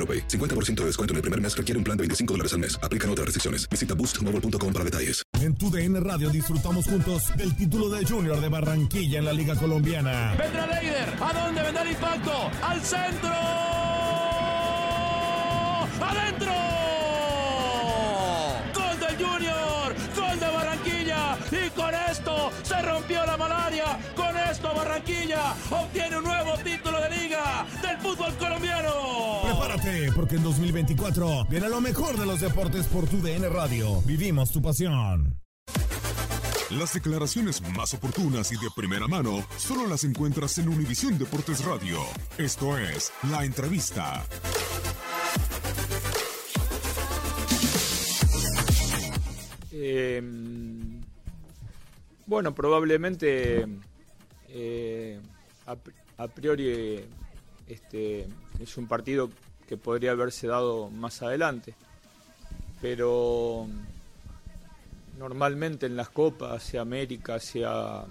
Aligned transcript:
AroPay. 0.00 0.26
50% 0.28 0.80
de 0.80 0.86
descuento 0.86 1.12
en 1.12 1.16
el 1.16 1.22
primer 1.22 1.40
mes 1.40 1.54
requiere 1.54 1.76
un 1.78 1.84
plan 1.84 1.96
de 1.96 2.02
25 2.02 2.32
dólares 2.34 2.52
al 2.54 2.60
mes. 2.60 2.78
Aplican 2.82 3.10
otras 3.10 3.26
restricciones. 3.26 3.68
Visita 3.68 3.94
boostmobile.com 3.94 4.72
para 4.72 4.84
detalles. 4.84 5.22
En 5.40 5.54
tu 5.54 5.70
DN 5.70 6.00
Radio 6.00 6.30
disfrutamos 6.30 6.86
juntos 6.86 7.34
del 7.36 7.54
título 7.56 7.88
de 7.88 8.04
Junior 8.06 8.40
de 8.40 8.48
Barranquilla 8.48 9.18
en 9.18 9.24
la 9.24 9.32
Liga 9.32 9.54
Colombiana. 9.56 10.34
Vendrá 10.38 10.66
Leider. 10.66 11.14
¿A 11.20 11.32
dónde 11.44 11.62
vendrá 11.62 11.82
el 11.82 11.90
impacto? 11.90 12.50
¡Al 12.62 12.80
centro! 12.82 13.30
¡Adentro! 16.00 16.52
¡Gol 18.74 19.00
del 19.00 19.26
Junior! 19.26 19.94
¡Gol 20.16 20.40
de 20.40 20.46
Barranquilla! 20.46 21.38
Y 21.50 21.70
con 21.70 21.94
esto 22.10 22.50
se 22.62 22.82
rompió 22.82 23.24
la 23.26 23.36
malaria. 23.36 23.98
Con 24.14 24.36
esto 24.36 24.74
Barranquilla 24.74 25.54
obtiene 25.70 26.18
un 26.18 26.24
nuevo 26.24 26.52
título 26.58 27.00
de 27.00 27.10
liga 27.10 27.66
del 27.82 27.98
fútbol 27.98 28.34
colombiano. 28.36 28.99
Prepárate, 29.90 30.12
porque 30.14 30.36
en 30.36 30.42
2024 30.42 31.46
viene 31.46 31.68
lo 31.68 31.80
mejor 31.80 32.16
de 32.16 32.26
los 32.26 32.40
deportes 32.40 32.86
por 32.86 33.06
tu 33.08 33.20
DN 33.20 33.48
Radio. 33.48 34.00
Vivimos 34.02 34.50
tu 34.52 34.62
pasión. 34.62 35.34
Las 36.70 36.94
declaraciones 36.94 37.60
más 37.76 37.94
oportunas 37.94 38.52
y 38.52 38.54
de 38.54 38.68
primera 38.76 39.08
mano 39.08 39.44
solo 39.56 39.88
las 39.88 40.04
encuentras 40.04 40.56
en 40.58 40.68
Univisión 40.68 41.18
Deportes 41.18 41.64
Radio. 41.64 41.98
Esto 42.38 42.78
es 42.78 43.12
La 43.30 43.44
Entrevista. 43.44 44.24
Eh, 49.72 50.22
bueno, 52.26 52.54
probablemente 52.54 53.66
eh, 54.48 55.20
a, 55.66 55.76
a 56.22 56.28
priori 56.28 57.04
este, 57.66 58.28
es 58.60 58.76
un 58.76 58.86
partido 58.86 59.30
que 59.70 59.76
podría 59.76 60.10
haberse 60.10 60.48
dado 60.48 60.90
más 60.90 61.22
adelante, 61.22 61.74
pero 62.82 63.68
normalmente 65.16 65.86
en 65.86 65.94
las 65.94 66.08
copas, 66.08 66.60
sea 66.64 66.80
América, 66.80 67.38
sea 67.38 68.04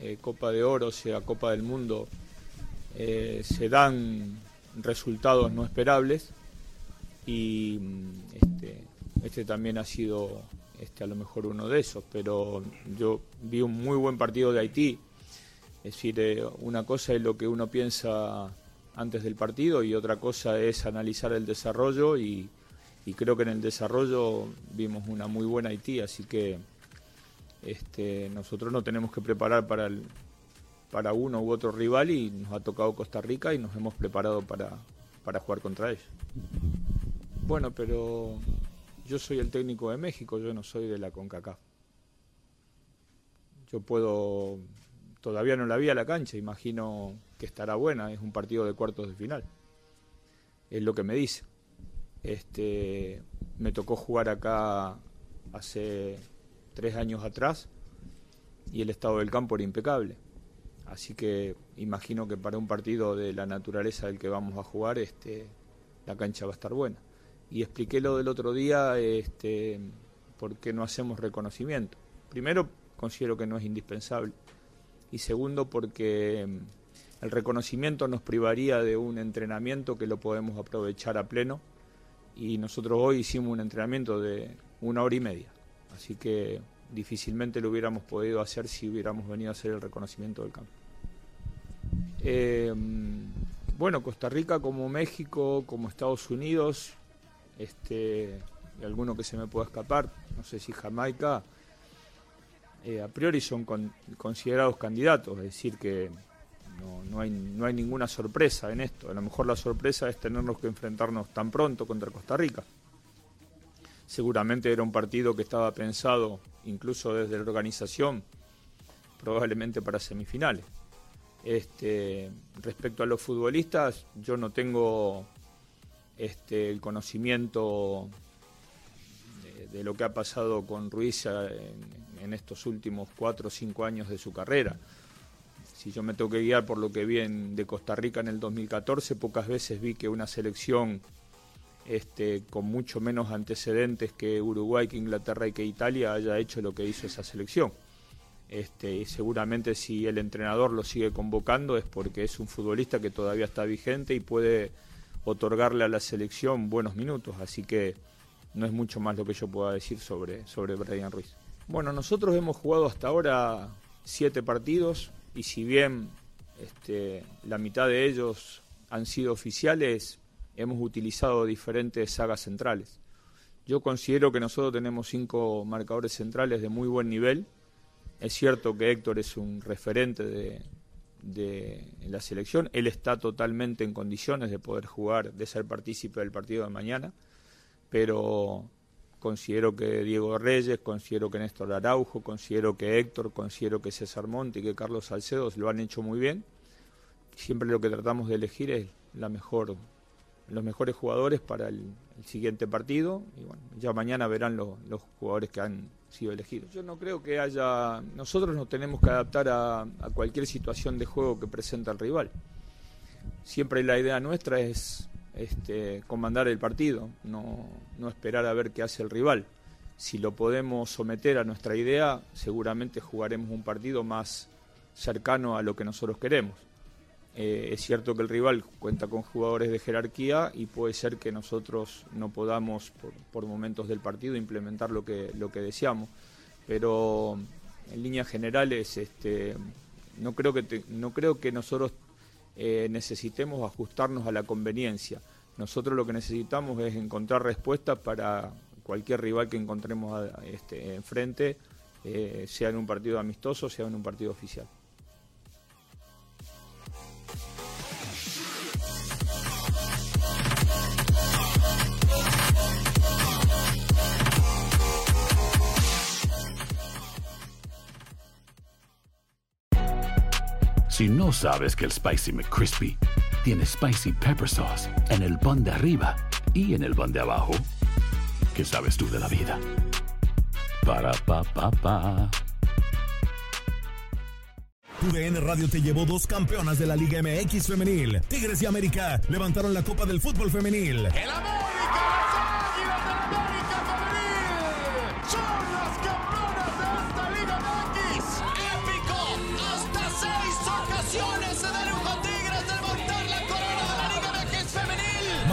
eh, 0.00 0.18
Copa 0.20 0.50
de 0.50 0.64
Oro, 0.64 0.90
sea 0.90 1.20
Copa 1.20 1.52
del 1.52 1.62
Mundo, 1.62 2.08
eh, 2.96 3.40
se 3.44 3.68
dan 3.68 4.36
resultados 4.82 5.52
no 5.52 5.64
esperables 5.64 6.30
y 7.24 7.78
este, 8.34 8.82
este 9.22 9.44
también 9.44 9.78
ha 9.78 9.84
sido 9.84 10.42
este, 10.80 11.04
a 11.04 11.06
lo 11.06 11.14
mejor 11.14 11.46
uno 11.46 11.68
de 11.68 11.78
esos, 11.78 12.02
pero 12.10 12.64
yo 12.98 13.20
vi 13.42 13.62
un 13.62 13.80
muy 13.80 13.96
buen 13.96 14.18
partido 14.18 14.52
de 14.52 14.58
Haití, 14.58 14.98
es 15.84 15.94
decir, 15.94 16.18
eh, 16.18 16.44
una 16.62 16.82
cosa 16.82 17.14
es 17.14 17.22
lo 17.22 17.36
que 17.38 17.46
uno 17.46 17.68
piensa 17.68 18.50
antes 18.96 19.22
del 19.22 19.36
partido 19.36 19.82
y 19.82 19.94
otra 19.94 20.16
cosa 20.16 20.58
es 20.58 20.86
analizar 20.86 21.32
el 21.32 21.46
desarrollo 21.46 22.16
y, 22.16 22.48
creo 23.14 23.36
que 23.36 23.44
en 23.44 23.50
el 23.50 23.60
desarrollo 23.60 24.48
vimos 24.72 25.06
una 25.06 25.28
muy 25.28 25.46
buena 25.46 25.68
Haití, 25.68 26.00
así 26.00 26.24
que 26.24 26.58
este, 27.62 28.28
nosotros 28.30 28.72
no 28.72 28.82
tenemos 28.82 29.12
que 29.12 29.20
preparar 29.20 29.66
para, 29.66 29.86
el, 29.86 30.02
para 30.90 31.12
uno 31.12 31.40
u 31.40 31.52
otro 31.52 31.70
rival 31.70 32.10
y 32.10 32.30
nos 32.30 32.52
ha 32.52 32.60
tocado 32.60 32.94
Costa 32.94 33.20
Rica 33.20 33.54
y 33.54 33.58
nos 33.58 33.76
hemos 33.76 33.94
preparado 33.94 34.42
para, 34.42 34.70
para 35.24 35.38
jugar 35.40 35.60
contra 35.60 35.90
ellos. 35.90 36.04
Bueno, 37.46 37.70
pero 37.70 38.38
yo 39.06 39.18
soy 39.18 39.38
el 39.38 39.50
técnico 39.50 39.90
de 39.90 39.98
México, 39.98 40.38
yo 40.38 40.52
no 40.52 40.62
soy 40.62 40.88
de 40.88 40.98
la 40.98 41.10
CONCACAF. 41.10 41.58
Yo 43.70 43.80
puedo, 43.80 44.58
todavía 45.26 45.56
no 45.56 45.66
la 45.66 45.76
vi 45.76 45.88
a 45.88 45.94
la 45.96 46.06
cancha, 46.06 46.36
imagino 46.36 47.18
que 47.36 47.46
estará 47.46 47.74
buena, 47.74 48.12
es 48.12 48.20
un 48.20 48.30
partido 48.30 48.64
de 48.64 48.74
cuartos 48.74 49.08
de 49.08 49.14
final. 49.16 49.42
Es 50.70 50.84
lo 50.84 50.94
que 50.94 51.02
me 51.02 51.16
dice. 51.16 51.42
Este, 52.22 53.20
me 53.58 53.72
tocó 53.72 53.96
jugar 53.96 54.28
acá 54.28 54.96
hace 55.52 56.16
tres 56.74 56.94
años 56.94 57.24
atrás 57.24 57.68
y 58.70 58.82
el 58.82 58.90
estado 58.90 59.18
del 59.18 59.32
campo 59.32 59.56
era 59.56 59.64
impecable. 59.64 60.16
Así 60.86 61.16
que 61.16 61.56
imagino 61.76 62.28
que 62.28 62.36
para 62.36 62.56
un 62.56 62.68
partido 62.68 63.16
de 63.16 63.32
la 63.32 63.46
naturaleza 63.46 64.06
del 64.06 64.20
que 64.20 64.28
vamos 64.28 64.56
a 64.56 64.62
jugar, 64.62 64.96
este, 64.96 65.48
la 66.06 66.16
cancha 66.16 66.46
va 66.46 66.52
a 66.52 66.54
estar 66.54 66.72
buena. 66.72 66.98
Y 67.50 67.62
expliqué 67.62 68.00
lo 68.00 68.16
del 68.16 68.28
otro 68.28 68.52
día, 68.52 68.96
este, 69.00 69.80
por 70.38 70.54
qué 70.58 70.72
no 70.72 70.84
hacemos 70.84 71.18
reconocimiento. 71.18 71.98
Primero, 72.28 72.68
considero 72.96 73.36
que 73.36 73.48
no 73.48 73.56
es 73.56 73.64
indispensable. 73.64 74.32
Y 75.12 75.18
segundo, 75.18 75.70
porque 75.70 76.42
el 77.20 77.30
reconocimiento 77.30 78.08
nos 78.08 78.22
privaría 78.22 78.82
de 78.82 78.96
un 78.96 79.18
entrenamiento 79.18 79.96
que 79.96 80.06
lo 80.06 80.18
podemos 80.18 80.58
aprovechar 80.58 81.18
a 81.18 81.28
pleno. 81.28 81.60
Y 82.36 82.58
nosotros 82.58 82.98
hoy 83.00 83.18
hicimos 83.20 83.52
un 83.52 83.60
entrenamiento 83.60 84.20
de 84.20 84.56
una 84.80 85.02
hora 85.02 85.14
y 85.14 85.20
media. 85.20 85.48
Así 85.94 86.16
que 86.16 86.60
difícilmente 86.92 87.60
lo 87.60 87.70
hubiéramos 87.70 88.02
podido 88.02 88.40
hacer 88.40 88.68
si 88.68 88.88
hubiéramos 88.88 89.26
venido 89.26 89.50
a 89.50 89.52
hacer 89.52 89.72
el 89.72 89.80
reconocimiento 89.80 90.42
del 90.42 90.52
campo. 90.52 90.70
Eh, 92.20 92.74
bueno, 93.78 94.02
Costa 94.02 94.28
Rica 94.28 94.58
como 94.58 94.88
México, 94.88 95.64
como 95.66 95.88
Estados 95.88 96.30
Unidos, 96.30 96.94
este, 97.58 98.40
y 98.80 98.84
alguno 98.84 99.16
que 99.16 99.24
se 99.24 99.36
me 99.36 99.46
pueda 99.46 99.66
escapar, 99.66 100.12
no 100.36 100.42
sé 100.42 100.58
si 100.58 100.72
Jamaica, 100.72 101.42
eh, 102.84 103.00
a 103.02 103.08
priori 103.08 103.40
son 103.40 103.64
con, 103.64 103.92
considerados 104.16 104.76
candidatos, 104.76 105.36
es 105.38 105.44
decir, 105.44 105.78
que 105.78 106.10
no, 106.80 107.02
no 107.24 107.64
hay 107.64 107.74
ninguna 107.74 108.06
sorpresa 108.06 108.70
en 108.70 108.80
esto. 108.80 109.10
A 109.10 109.14
lo 109.14 109.22
mejor 109.22 109.46
la 109.46 109.56
sorpresa 109.56 110.08
es 110.08 110.18
tenernos 110.18 110.58
que 110.58 110.66
enfrentarnos 110.66 111.32
tan 111.32 111.50
pronto 111.50 111.86
contra 111.86 112.10
Costa 112.10 112.36
Rica. 112.36 112.62
Seguramente 114.06 114.72
era 114.72 114.82
un 114.82 114.92
partido 114.92 115.34
que 115.34 115.42
estaba 115.42 115.72
pensado, 115.72 116.38
incluso 116.64 117.12
desde 117.12 117.36
la 117.36 117.42
organización, 117.42 118.22
probablemente 119.20 119.82
para 119.82 119.98
semifinales. 119.98 120.64
Este, 121.44 122.30
respecto 122.62 123.02
a 123.02 123.06
los 123.06 123.20
futbolistas, 123.20 124.06
yo 124.14 124.36
no 124.36 124.50
tengo 124.50 125.26
este, 126.16 126.70
el 126.70 126.80
conocimiento 126.80 128.08
de, 129.42 129.66
de, 129.68 129.84
lo 129.84 129.94
que 129.94 130.04
ha 130.04 130.14
pasado 130.14 130.64
con 130.66 130.90
Ruiz 130.90 131.26
en, 131.26 132.05
en, 132.26 132.34
estos 132.34 132.66
últimos 132.66 133.08
cuatro 133.16 133.48
o 133.48 133.50
cinco 133.50 133.84
años 133.84 134.08
de 134.08 134.18
su 134.18 134.32
carrera. 134.32 134.76
Si 135.74 135.90
yo 135.90 136.02
me 136.02 136.14
tengo 136.14 136.30
que 136.30 136.40
guiar 136.40 136.66
por 136.66 136.78
lo 136.78 136.90
que 136.90 137.04
vi 137.04 137.20
en, 137.20 137.56
de 137.56 137.66
Costa 137.66 137.94
Rica 137.94 138.20
en 138.20 138.28
el 138.28 138.40
2014, 138.40 139.16
pocas 139.16 139.48
veces 139.48 139.80
vi 139.80 139.94
que 139.94 140.08
una 140.08 140.26
selección 140.26 141.00
este, 141.86 142.42
con 142.50 142.64
mucho 142.64 143.00
menos 143.00 143.30
antecedentes 143.30 144.12
que 144.12 144.42
Uruguay, 144.42 144.88
que 144.88 144.96
Inglaterra 144.96 145.46
y 145.46 145.52
que 145.52 145.64
Italia, 145.64 146.12
haya 146.12 146.38
hecho 146.38 146.60
lo 146.60 146.74
que 146.74 146.84
hizo 146.84 147.06
esa 147.06 147.22
selección. 147.22 147.72
Este, 148.48 148.94
y 148.94 149.04
seguramente 149.06 149.74
si 149.74 150.06
el 150.06 150.18
entrenador 150.18 150.72
lo 150.72 150.84
sigue 150.84 151.10
convocando 151.12 151.76
es 151.76 151.84
porque 151.84 152.22
es 152.22 152.38
un 152.38 152.46
futbolista 152.46 153.00
que 153.00 153.10
todavía 153.10 153.44
está 153.44 153.64
vigente 153.64 154.14
y 154.14 154.20
puede 154.20 154.70
otorgarle 155.24 155.84
a 155.84 155.88
la 155.88 155.98
selección 155.98 156.70
buenos 156.70 156.94
minutos, 156.94 157.36
así 157.40 157.64
que 157.64 157.94
no 158.54 158.64
es 158.64 158.72
mucho 158.72 159.00
más 159.00 159.16
lo 159.16 159.24
que 159.24 159.34
yo 159.34 159.48
pueda 159.48 159.72
decir 159.72 159.98
sobre, 159.98 160.46
sobre 160.46 160.76
Brian 160.76 161.10
Ruiz. 161.10 161.34
Bueno, 161.68 161.92
nosotros 161.92 162.36
hemos 162.36 162.56
jugado 162.56 162.86
hasta 162.86 163.08
ahora 163.08 163.70
siete 164.04 164.40
partidos 164.40 165.10
y 165.34 165.42
si 165.42 165.64
bien 165.64 166.10
este, 166.62 167.24
la 167.42 167.58
mitad 167.58 167.88
de 167.88 168.06
ellos 168.06 168.62
han 168.88 169.04
sido 169.04 169.32
oficiales, 169.32 170.20
hemos 170.54 170.80
utilizado 170.80 171.44
diferentes 171.44 172.12
sagas 172.12 172.42
centrales. 172.42 173.00
Yo 173.66 173.80
considero 173.80 174.30
que 174.30 174.38
nosotros 174.38 174.72
tenemos 174.72 175.08
cinco 175.08 175.64
marcadores 175.64 176.12
centrales 176.12 176.62
de 176.62 176.68
muy 176.68 176.86
buen 176.86 177.08
nivel. 177.08 177.46
Es 178.20 178.32
cierto 178.32 178.78
que 178.78 178.92
Héctor 178.92 179.18
es 179.18 179.36
un 179.36 179.60
referente 179.60 180.24
de, 180.24 180.62
de 181.20 181.84
la 182.08 182.20
selección. 182.20 182.70
Él 182.72 182.86
está 182.86 183.18
totalmente 183.18 183.82
en 183.82 183.92
condiciones 183.92 184.52
de 184.52 184.60
poder 184.60 184.86
jugar, 184.86 185.32
de 185.32 185.46
ser 185.46 185.64
partícipe 185.64 186.20
del 186.20 186.30
partido 186.30 186.62
de 186.62 186.70
mañana, 186.70 187.12
pero 187.90 188.70
considero 189.18 189.74
que 189.74 190.02
Diego 190.04 190.38
Reyes, 190.38 190.78
considero 190.78 191.30
que 191.30 191.38
Néstor 191.38 191.72
Araujo, 191.72 192.22
considero 192.22 192.76
que 192.76 192.98
Héctor, 192.98 193.32
considero 193.32 193.80
que 193.80 193.90
César 193.90 194.26
Monte 194.26 194.60
y 194.60 194.62
que 194.62 194.74
Carlos 194.74 195.06
Salcedo 195.06 195.50
lo 195.56 195.68
han 195.68 195.80
hecho 195.80 196.02
muy 196.02 196.18
bien. 196.18 196.44
Siempre 197.34 197.68
lo 197.68 197.80
que 197.80 197.90
tratamos 197.90 198.28
de 198.28 198.36
elegir 198.36 198.70
es 198.70 198.86
la 199.14 199.28
mejor, 199.28 199.76
los 200.48 200.64
mejores 200.64 200.94
jugadores 200.94 201.40
para 201.40 201.68
el, 201.68 201.92
siguiente 202.24 202.66
partido 202.66 203.22
y 203.36 203.44
bueno, 203.44 203.62
ya 203.78 203.92
mañana 203.92 204.26
verán 204.26 204.56
los 204.56 205.02
jugadores 205.20 205.50
que 205.50 205.60
han 205.60 205.90
sido 206.08 206.32
elegidos. 206.32 206.70
Yo 206.70 206.82
no 206.82 206.98
creo 206.98 207.22
que 207.22 207.38
haya, 207.38 208.02
nosotros 208.14 208.54
nos 208.54 208.68
tenemos 208.68 209.00
que 209.00 209.10
adaptar 209.10 209.48
a, 209.48 209.86
cualquier 210.14 210.46
situación 210.46 210.98
de 210.98 211.06
juego 211.06 211.38
que 211.38 211.46
presenta 211.46 211.90
el 211.90 211.98
rival. 211.98 212.30
Siempre 213.44 213.82
la 213.82 213.98
idea 213.98 214.18
nuestra 214.20 214.60
es 214.60 215.08
este, 215.36 216.02
comandar 216.06 216.48
el 216.48 216.58
partido, 216.58 217.08
no, 217.24 217.66
no 217.98 218.08
esperar 218.08 218.46
a 218.46 218.52
ver 218.52 218.70
qué 218.70 218.82
hace 218.82 219.02
el 219.02 219.10
rival. 219.10 219.44
Si 219.96 220.18
lo 220.18 220.32
podemos 220.32 220.90
someter 220.90 221.38
a 221.38 221.44
nuestra 221.44 221.76
idea, 221.76 222.22
seguramente 222.32 223.00
jugaremos 223.00 223.50
un 223.50 223.62
partido 223.62 224.02
más 224.02 224.48
cercano 224.94 225.56
a 225.56 225.62
lo 225.62 225.76
que 225.76 225.84
nosotros 225.84 226.18
queremos. 226.18 226.54
Eh, 227.38 227.74
es 227.74 227.82
cierto 227.82 228.14
que 228.14 228.22
el 228.22 228.30
rival 228.30 228.64
cuenta 228.78 229.08
con 229.08 229.20
jugadores 229.20 229.70
de 229.70 229.78
jerarquía 229.78 230.50
y 230.54 230.64
puede 230.64 230.94
ser 230.94 231.18
que 231.18 231.30
nosotros 231.30 232.06
no 232.12 232.30
podamos 232.30 232.92
por, 233.30 233.46
momentos 233.46 233.88
del 233.88 234.00
partido 234.00 234.36
implementar 234.36 234.90
lo 234.90 235.04
que, 235.04 235.30
lo 235.34 235.52
que 235.52 235.60
deseamos. 235.60 236.08
Pero 236.66 237.38
en 237.92 238.02
líneas 238.02 238.26
generales 238.26 238.96
este, 238.96 239.54
no, 240.18 240.34
creo 240.34 240.54
que 240.54 240.82
no 240.88 241.12
creo 241.12 241.38
que 241.38 241.52
nosotros 241.52 241.92
eh, 242.56 242.88
necesitemos 242.90 243.70
ajustarnos 243.70 244.26
a 244.26 244.32
la 244.32 244.42
conveniencia. 244.42 245.20
Nosotros 245.56 245.96
lo 245.96 246.06
que 246.06 246.12
necesitamos 246.12 246.80
es 246.80 246.94
encontrar 246.94 247.42
respuestas 247.42 247.98
para 247.98 248.50
cualquier 248.82 249.20
rival 249.20 249.48
que 249.48 249.56
encontremos 249.56 250.30
este, 250.44 250.94
enfrente, 250.94 251.56
eh, 252.04 252.44
sea 252.46 252.68
en 252.68 252.76
un 252.76 252.86
partido 252.86 253.18
amistoso, 253.18 253.68
sea 253.68 253.86
en 253.86 253.94
un 253.94 254.02
partido 254.02 254.30
oficial. 254.30 254.66
Si 270.96 271.10
no 271.10 271.30
sabes 271.30 271.76
que 271.76 271.84
el 271.84 271.92
Spicy 271.92 272.32
McCrispy 272.32 272.96
tiene 273.44 273.66
Spicy 273.66 274.14
Pepper 274.14 274.48
Sauce 274.48 274.88
en 275.10 275.22
el 275.22 275.38
pan 275.38 275.62
de 275.62 275.70
arriba 275.70 276.16
y 276.54 276.72
en 276.72 276.82
el 276.82 276.94
pan 276.94 277.12
de 277.12 277.20
abajo, 277.20 277.52
¿qué 278.54 278.64
sabes 278.64 278.96
tú 278.96 279.06
de 279.10 279.18
la 279.18 279.28
vida? 279.28 279.58
Para, 280.86 281.12
pa, 281.12 281.44
pa, 281.44 281.70
pa. 281.70 282.30
Tu 284.98 285.12
DN 285.12 285.38
Radio 285.40 285.68
te 285.68 285.82
llevó 285.82 286.06
dos 286.06 286.26
campeonas 286.26 286.78
de 286.78 286.86
la 286.86 286.96
Liga 286.96 287.20
MX 287.20 287.66
femenil. 287.66 288.22
Tigres 288.26 288.62
y 288.62 288.64
América 288.64 289.20
levantaron 289.28 289.74
la 289.74 289.82
Copa 289.82 290.06
del 290.06 290.22
Fútbol 290.22 290.50
femenil. 290.50 291.04
¡El 291.04 291.30